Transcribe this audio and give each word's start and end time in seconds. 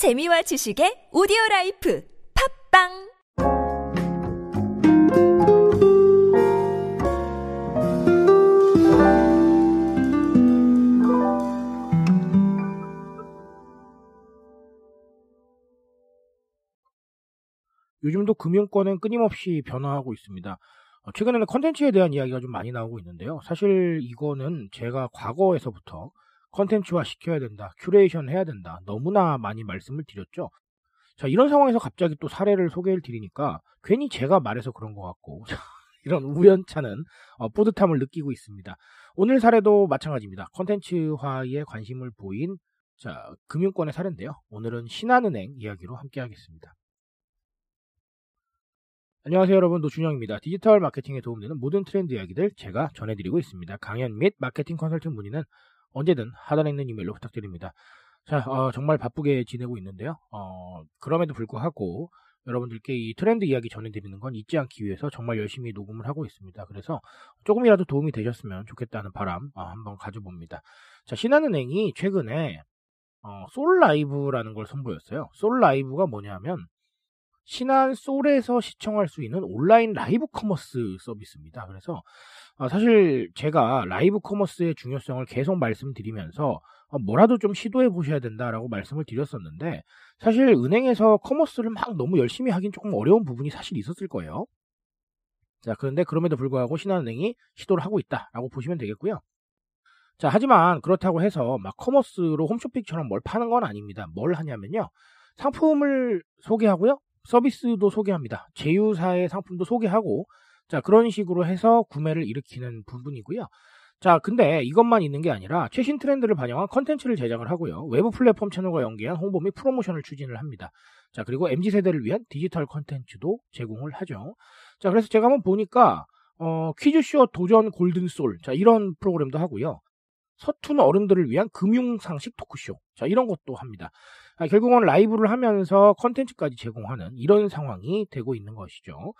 재미와 0.00 0.40
지식의 0.40 1.10
오디오 1.12 1.36
life 1.50 2.02
팟빵 2.72 2.88
요즘도 18.02 18.32
금융권은 18.32 19.00
끊임없이 19.00 19.62
변화하고 19.66 20.14
있습니다. 20.14 20.58
어, 21.02 21.12
최근에는 21.12 21.44
컨텐츠에 21.44 21.90
대한 21.90 22.14
이야기가 22.14 22.40
좀 22.40 22.50
많이 22.50 22.72
나오고 22.72 23.00
있는데요. 23.00 23.40
사실 23.44 24.00
이거는 24.00 24.70
제가 24.72 25.10
과거에서부터 25.12 26.10
컨텐츠화 26.52 27.04
시켜야 27.04 27.38
된다, 27.38 27.72
큐레이션 27.78 28.28
해야 28.28 28.44
된다, 28.44 28.80
너무나 28.84 29.38
많이 29.38 29.64
말씀을 29.64 30.04
드렸죠. 30.06 30.50
자, 31.16 31.26
이런 31.26 31.48
상황에서 31.48 31.78
갑자기 31.78 32.16
또 32.20 32.28
사례를 32.28 32.70
소개를 32.70 33.02
드리니까 33.02 33.60
괜히 33.82 34.08
제가 34.08 34.40
말해서 34.40 34.72
그런 34.72 34.94
것 34.94 35.02
같고, 35.02 35.44
이런 36.04 36.24
우연찮은 36.24 37.04
어, 37.38 37.48
뿌듯함을 37.50 37.98
느끼고 37.98 38.32
있습니다. 38.32 38.74
오늘 39.16 39.38
사례도 39.38 39.86
마찬가지입니다. 39.86 40.46
컨텐츠화에 40.54 41.64
관심을 41.66 42.10
보인 42.16 42.56
자, 42.96 43.32
금융권의 43.48 43.92
사례인데요. 43.92 44.32
오늘은 44.50 44.86
신한은행 44.86 45.54
이야기로 45.56 45.96
함께 45.96 46.20
하겠습니다. 46.20 46.74
안녕하세요 49.24 49.54
여러분 49.54 49.80
노준영입니다. 49.82 50.38
디지털 50.40 50.80
마케팅에 50.80 51.20
도움되는 51.20 51.58
모든 51.58 51.84
트렌드 51.84 52.14
이야기들 52.14 52.52
제가 52.56 52.88
전해드리고 52.94 53.38
있습니다. 53.38 53.76
강연 53.78 54.18
및 54.18 54.34
마케팅 54.38 54.76
컨설팅 54.76 55.14
문의는 55.14 55.42
언제든 55.92 56.30
하단에 56.34 56.70
있는 56.70 56.88
이메일로 56.88 57.14
부탁드립니다. 57.14 57.72
자 58.26 58.38
어, 58.46 58.70
정말 58.72 58.98
바쁘게 58.98 59.44
지내고 59.44 59.78
있는데요. 59.78 60.16
어, 60.30 60.82
그럼에도 61.00 61.34
불구하고 61.34 62.10
여러분들께 62.46 62.94
이 62.94 63.14
트렌드 63.14 63.44
이야기 63.44 63.68
전해드리는 63.68 64.18
건 64.18 64.34
잊지 64.34 64.58
않기 64.58 64.84
위해서 64.84 65.10
정말 65.10 65.38
열심히 65.38 65.72
녹음을 65.72 66.06
하고 66.06 66.24
있습니다. 66.24 66.64
그래서 66.66 67.00
조금이라도 67.44 67.84
도움이 67.84 68.12
되셨으면 68.12 68.64
좋겠다는 68.66 69.12
바람 69.12 69.50
어, 69.54 69.62
한번 69.62 69.96
가져봅니다. 69.96 70.62
자 71.06 71.16
신한은행이 71.16 71.92
최근에 71.94 72.62
어, 73.22 73.46
쏠라이브라는 73.50 74.54
걸 74.54 74.66
선보였어요. 74.66 75.28
쏠라이브가 75.34 76.06
뭐냐면 76.06 76.66
신한 77.50 77.94
쏠에서 77.94 78.60
시청할 78.60 79.08
수 79.08 79.24
있는 79.24 79.42
온라인 79.42 79.92
라이브 79.92 80.28
커머스 80.28 80.98
서비스입니다. 81.00 81.66
그래서 81.66 82.00
어, 82.58 82.68
사실 82.68 83.28
제가 83.34 83.86
라이브 83.88 84.20
커머스의 84.20 84.76
중요성을 84.76 85.24
계속 85.24 85.56
말씀드리면서 85.58 86.60
어, 86.88 86.98
뭐라도 87.00 87.38
좀 87.38 87.52
시도해 87.52 87.88
보셔야 87.88 88.20
된다라고 88.20 88.68
말씀을 88.68 89.04
드렸었는데 89.04 89.82
사실 90.20 90.46
은행에서 90.46 91.16
커머스를 91.16 91.70
막 91.70 91.96
너무 91.96 92.18
열심히 92.18 92.52
하긴 92.52 92.70
조금 92.70 92.94
어려운 92.94 93.24
부분이 93.24 93.50
사실 93.50 93.76
있었을 93.76 94.06
거예요. 94.06 94.46
자, 95.62 95.74
그런데 95.74 96.04
그럼에도 96.04 96.36
불구하고 96.36 96.76
신한은행이 96.76 97.34
시도를 97.56 97.84
하고 97.84 97.98
있다라고 97.98 98.48
보시면 98.50 98.78
되겠고요. 98.78 99.18
자, 100.18 100.28
하지만 100.28 100.80
그렇다고 100.82 101.20
해서 101.20 101.58
막 101.58 101.76
커머스로 101.76 102.46
홈쇼핑처럼 102.46 103.08
뭘 103.08 103.20
파는 103.24 103.50
건 103.50 103.64
아닙니다. 103.64 104.06
뭘 104.14 104.34
하냐면요. 104.34 104.88
상품을 105.34 106.22
소개하고요. 106.42 107.00
서비스도 107.24 107.90
소개합니다. 107.90 108.48
제휴사의 108.54 109.28
상품도 109.28 109.64
소개하고 109.64 110.26
자 110.68 110.80
그런 110.80 111.10
식으로 111.10 111.46
해서 111.46 111.82
구매를 111.90 112.26
일으키는 112.26 112.84
부분이고요. 112.86 113.46
자 114.00 114.18
근데 114.18 114.62
이것만 114.62 115.02
있는 115.02 115.20
게 115.20 115.30
아니라 115.30 115.68
최신 115.72 115.98
트렌드를 115.98 116.34
반영한 116.34 116.68
컨텐츠를 116.68 117.16
제작을 117.16 117.50
하고요. 117.50 117.84
외부 117.86 118.10
플랫폼 118.10 118.50
채널과 118.50 118.82
연계한 118.82 119.16
홍보 119.16 119.40
및 119.40 119.54
프로모션을 119.54 120.02
추진을 120.02 120.38
합니다. 120.38 120.70
자 121.12 121.24
그리고 121.24 121.50
MZ세대를 121.50 122.04
위한 122.04 122.24
디지털 122.28 122.66
컨텐츠도 122.66 123.38
제공을 123.52 123.92
하죠. 123.92 124.36
자 124.78 124.90
그래서 124.90 125.08
제가 125.08 125.26
한번 125.26 125.42
보니까 125.42 126.06
어, 126.38 126.72
퀴즈쇼 126.78 127.26
도전 127.34 127.70
골든쏠 127.70 128.38
자 128.42 128.52
이런 128.52 128.94
프로그램도 129.00 129.38
하고요. 129.38 129.80
서툰 130.38 130.80
어른들을 130.80 131.28
위한 131.28 131.48
금융상식 131.52 132.34
토크쇼 132.36 132.78
자 132.94 133.06
이런 133.06 133.26
것도 133.26 133.54
합니다. 133.54 133.90
아, 134.40 134.46
결국은 134.46 134.80
라이브를 134.80 135.30
하면서 135.30 135.92
컨텐츠까지 135.98 136.56
제공하는 136.56 137.10
이런 137.14 137.50
상황이 137.50 138.06
되고 138.10 138.34
있는 138.34 138.54
것이죠. 138.54 139.12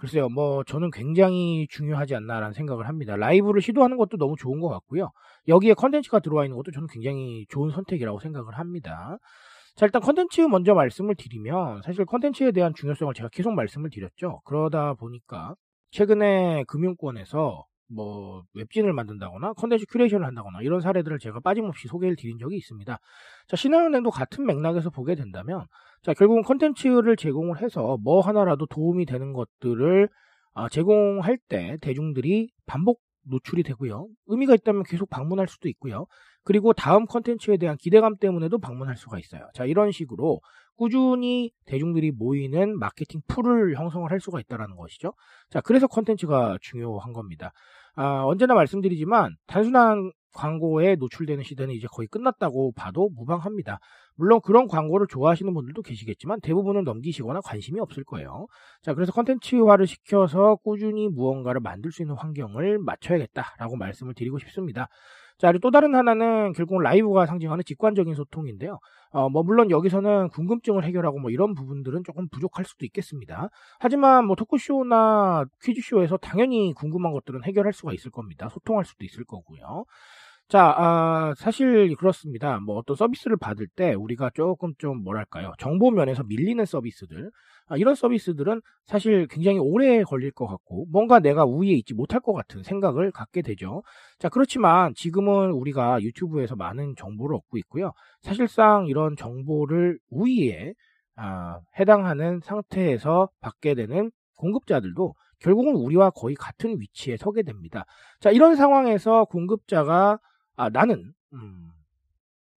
글쎄요, 0.00 0.28
뭐 0.28 0.64
저는 0.64 0.90
굉장히 0.90 1.68
중요하지 1.70 2.16
않나라는 2.16 2.54
생각을 2.54 2.88
합니다. 2.88 3.14
라이브를 3.14 3.62
시도하는 3.62 3.96
것도 3.96 4.16
너무 4.16 4.34
좋은 4.36 4.58
것 4.58 4.68
같고요. 4.68 5.12
여기에 5.46 5.74
컨텐츠가 5.74 6.18
들어와 6.18 6.44
있는 6.44 6.56
것도 6.56 6.72
저는 6.72 6.88
굉장히 6.90 7.46
좋은 7.48 7.70
선택이라고 7.70 8.18
생각을 8.18 8.58
합니다. 8.58 9.18
자, 9.76 9.86
일단 9.86 10.02
컨텐츠 10.02 10.40
먼저 10.40 10.74
말씀을 10.74 11.14
드리면 11.14 11.82
사실 11.82 12.04
컨텐츠에 12.04 12.50
대한 12.50 12.74
중요성을 12.74 13.14
제가 13.14 13.28
계속 13.28 13.52
말씀을 13.52 13.90
드렸죠. 13.90 14.40
그러다 14.44 14.94
보니까 14.94 15.54
최근에 15.92 16.64
금융권에서 16.66 17.64
뭐 17.88 18.44
웹진을 18.54 18.92
만든다거나 18.92 19.54
컨텐츠 19.54 19.86
큐레이션을 19.90 20.26
한다거나 20.26 20.60
이런 20.62 20.80
사례들을 20.80 21.18
제가 21.18 21.40
빠짐없이 21.40 21.88
소개를 21.88 22.16
드린 22.16 22.38
적이 22.38 22.56
있습니다. 22.56 22.98
자, 23.46 23.56
신한은행도 23.56 24.10
같은 24.10 24.46
맥락에서 24.46 24.90
보게 24.90 25.14
된다면 25.14 25.66
자, 26.02 26.12
결국은 26.14 26.42
컨텐츠를 26.42 27.16
제공을 27.16 27.60
해서 27.60 27.96
뭐 28.02 28.20
하나라도 28.20 28.66
도움이 28.66 29.06
되는 29.06 29.32
것들을 29.32 30.08
아, 30.54 30.68
제공할 30.68 31.38
때 31.48 31.78
대중들이 31.80 32.50
반복 32.66 33.00
노출이 33.28 33.62
되고요. 33.62 34.08
의미가 34.26 34.54
있다면 34.54 34.84
계속 34.84 35.08
방문할 35.10 35.48
수도 35.48 35.68
있고요. 35.68 36.06
그리고 36.44 36.72
다음 36.72 37.06
컨텐츠에 37.06 37.56
대한 37.56 37.76
기대감 37.76 38.16
때문에도 38.16 38.58
방문할 38.58 38.96
수가 38.96 39.18
있어요. 39.18 39.48
자, 39.54 39.64
이런 39.64 39.92
식으로 39.92 40.40
꾸준히 40.76 41.50
대중들이 41.66 42.12
모이는 42.12 42.78
마케팅 42.78 43.20
풀을 43.26 43.76
형성을 43.76 44.08
할 44.10 44.20
수가 44.20 44.40
있다는 44.40 44.76
것이죠. 44.76 45.12
자, 45.50 45.60
그래서 45.60 45.86
컨텐츠가 45.88 46.58
중요한 46.60 47.12
겁니다. 47.12 47.52
아, 47.96 48.22
언제나 48.24 48.54
말씀드리지만 48.54 49.34
단순한 49.46 50.12
광고에 50.32 50.94
노출되는 50.96 51.42
시대는 51.42 51.74
이제 51.74 51.88
거의 51.90 52.06
끝났다고 52.06 52.72
봐도 52.72 53.10
무방합니다. 53.16 53.80
물론 54.14 54.40
그런 54.40 54.68
광고를 54.68 55.08
좋아하시는 55.08 55.52
분들도 55.52 55.82
계시겠지만 55.82 56.40
대부분은 56.40 56.84
넘기시거나 56.84 57.40
관심이 57.40 57.80
없을 57.80 58.04
거예요. 58.04 58.46
자, 58.82 58.94
그래서 58.94 59.10
컨텐츠화를 59.12 59.86
시켜서 59.88 60.56
꾸준히 60.56 61.08
무언가를 61.08 61.60
만들 61.60 61.90
수 61.90 62.02
있는 62.02 62.14
환경을 62.16 62.78
맞춰야겠다라고 62.78 63.76
말씀을 63.76 64.14
드리고 64.14 64.38
싶습니다. 64.38 64.88
자, 65.38 65.48
그리고 65.48 65.60
또 65.60 65.70
다른 65.70 65.94
하나는 65.94 66.52
결국 66.52 66.80
라이브가 66.80 67.26
상징하는 67.26 67.62
직관적인 67.64 68.14
소통인데요. 68.14 68.78
어, 69.10 69.28
뭐, 69.28 69.44
물론 69.44 69.70
여기서는 69.70 70.28
궁금증을 70.30 70.84
해결하고 70.84 71.20
뭐 71.20 71.30
이런 71.30 71.54
부분들은 71.54 72.02
조금 72.04 72.28
부족할 72.28 72.64
수도 72.64 72.84
있겠습니다. 72.84 73.48
하지만 73.78 74.26
뭐 74.26 74.34
토크쇼나 74.34 75.46
퀴즈쇼에서 75.62 76.16
당연히 76.16 76.74
궁금한 76.74 77.12
것들은 77.12 77.44
해결할 77.44 77.72
수가 77.72 77.92
있을 77.92 78.10
겁니다. 78.10 78.48
소통할 78.48 78.84
수도 78.84 79.04
있을 79.04 79.24
거고요. 79.24 79.84
자, 80.48 80.74
아, 80.78 81.34
사실 81.36 81.94
그렇습니다. 81.96 82.58
뭐 82.60 82.76
어떤 82.78 82.96
서비스를 82.96 83.36
받을 83.36 83.66
때 83.68 83.92
우리가 83.92 84.30
조금 84.34 84.72
좀 84.78 85.02
뭐랄까요. 85.04 85.52
정보 85.58 85.90
면에서 85.90 86.22
밀리는 86.22 86.64
서비스들, 86.64 87.30
아, 87.66 87.76
이런 87.76 87.94
서비스들은 87.94 88.62
사실 88.86 89.26
굉장히 89.28 89.58
오래 89.58 90.02
걸릴 90.04 90.30
것 90.30 90.46
같고 90.46 90.86
뭔가 90.90 91.18
내가 91.20 91.44
우위에 91.44 91.72
있지 91.72 91.92
못할 91.92 92.20
것 92.20 92.32
같은 92.32 92.62
생각을 92.62 93.10
갖게 93.10 93.42
되죠. 93.42 93.82
자, 94.18 94.30
그렇지만 94.30 94.94
지금은 94.94 95.50
우리가 95.50 96.00
유튜브에서 96.00 96.56
많은 96.56 96.94
정보를 96.96 97.36
얻고 97.36 97.58
있고요. 97.58 97.92
사실상 98.22 98.86
이런 98.86 99.16
정보를 99.16 99.98
우위에 100.10 100.72
아, 101.16 101.60
해당하는 101.78 102.40
상태에서 102.42 103.28
받게 103.40 103.74
되는 103.74 104.10
공급자들도 104.38 105.14
결국은 105.40 105.74
우리와 105.76 106.08
거의 106.10 106.34
같은 106.36 106.80
위치에 106.80 107.18
서게 107.18 107.42
됩니다. 107.42 107.84
자, 108.20 108.30
이런 108.30 108.56
상황에서 108.56 109.24
공급자가 109.26 110.18
아, 110.58 110.68
나는 110.68 111.14
음, 111.34 111.70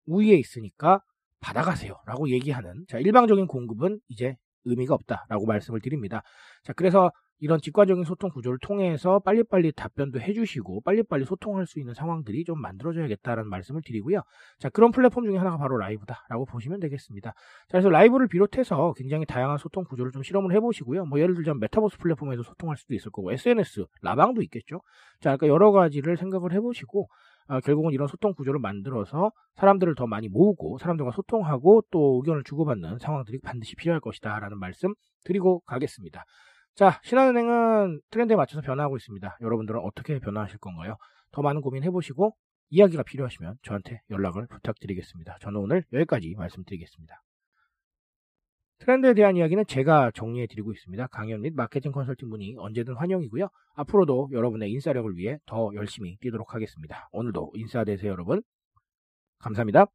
우위에 0.07 0.37
있으니까 0.37 1.03
받아가세요. 1.41 1.95
라고 2.07 2.31
얘기하는 2.31 2.85
자, 2.89 2.99
일방적인 2.99 3.49
공급은 3.49 4.01
이제 4.09 4.37
의미가 4.65 4.95
없다라고 4.95 5.47
말씀을 5.47 5.81
드립니다. 5.81 6.23
자, 6.63 6.73
그래서 6.73 7.11
이런 7.41 7.61
직관적인 7.61 8.05
소통 8.05 8.31
구조를 8.31 8.59
통해서 8.61 9.19
빨리빨리 9.21 9.73
답변도 9.73 10.21
해주시고 10.21 10.83
빨리빨리 10.83 11.25
소통할 11.25 11.67
수 11.67 11.81
있는 11.81 11.95
상황들이 11.95 12.45
좀 12.45 12.61
만들어져야겠다라는 12.61 13.49
말씀을 13.49 13.83
드리고요. 13.85 14.23
자, 14.59 14.69
그런 14.69 14.93
플랫폼 14.93 15.25
중에 15.25 15.37
하나가 15.37 15.57
바로 15.57 15.77
라이브다라고 15.77 16.47
보시면 16.47 16.79
되겠습니다. 16.81 17.31
자, 17.31 17.35
그래서 17.69 17.91
라이브를 17.91 18.29
비롯해서 18.29 18.93
굉장히 18.97 19.25
다양한 19.25 19.59
소통 19.59 19.85
구조를 19.85 20.13
좀 20.13 20.23
실험을 20.23 20.53
해보시고요. 20.55 21.05
뭐 21.07 21.21
예를 21.21 21.35
들자면 21.35 21.61
메타버스 21.61 21.99
플랫폼에서 21.99 22.43
소통할 22.45 22.77
수도 22.77 22.95
있을 22.95 23.11
거고 23.11 23.33
SNS, 23.33 23.87
라방도 24.03 24.43
있겠죠. 24.43 24.83
자, 25.21 25.37
그러니까 25.37 25.49
여러 25.49 25.73
가지를 25.73 26.17
생각을 26.17 26.53
해보시고 26.53 27.09
어, 27.49 27.61
결국은 27.61 27.93
이런 27.93 28.09
소통 28.09 28.35
구조를 28.35 28.61
만들어서 28.61 29.33
사람들을 29.57 29.95
더 29.95 30.07
많이 30.07 30.29
모으고 30.29 30.79
사람들과 30.79 31.13
소통하고 31.13 31.83
또 31.91 32.21
의견을 32.23 32.45
주고받는 32.45 32.99
상황들이 32.99 33.41
반드시 33.41 33.75
필요할 33.77 34.01
것이다 34.01 34.39
라는 34.39 34.59
말씀 34.59 34.95
드리고 35.25 35.61
가겠습니다. 35.61 36.25
자, 36.75 37.01
신한은행은 37.03 38.01
트렌드에 38.11 38.37
맞춰서 38.37 38.61
변화하고 38.61 38.97
있습니다. 38.97 39.39
여러분들은 39.41 39.81
어떻게 39.83 40.19
변화하실 40.21 40.59
건가요? 40.59 40.97
더 41.33 41.43
많은 41.43 41.61
고민 41.61 41.83
해보시고 41.85 42.37
이야기가 42.71 43.03
필요하시면 43.03 43.57
저한테 43.63 44.01
연락을 44.11 44.47
부탁드리겠습니다. 44.47 45.39
저는 45.41 45.61
오늘 45.61 45.85
여기까지 45.93 46.35
말씀드리겠습니다. 46.37 47.23
트렌드에 48.79 49.15
대한 49.15 49.37
이야기는 49.37 49.65
제가 49.67 50.13
정리해 50.13 50.47
드리고 50.47 50.73
있습니다. 50.73 51.07
강연 51.09 51.43
및 51.43 51.53
마케팅 51.55 51.93
컨설팅 51.93 52.29
문의 52.29 52.55
언제든 52.59 52.95
환영이고요. 52.95 53.49
앞으로도 53.75 54.31
여러분의 54.33 54.71
인싸력을 54.71 55.17
위해 55.17 55.39
더 55.47 55.71
열심히 55.75 56.17
뛰도록 56.21 56.55
하겠습니다. 56.55 57.09
오늘도 57.13 57.53
인싸 57.55 57.85
되세요, 57.85 58.13
여러분. 58.13 58.43
감사합니다. 59.41 59.87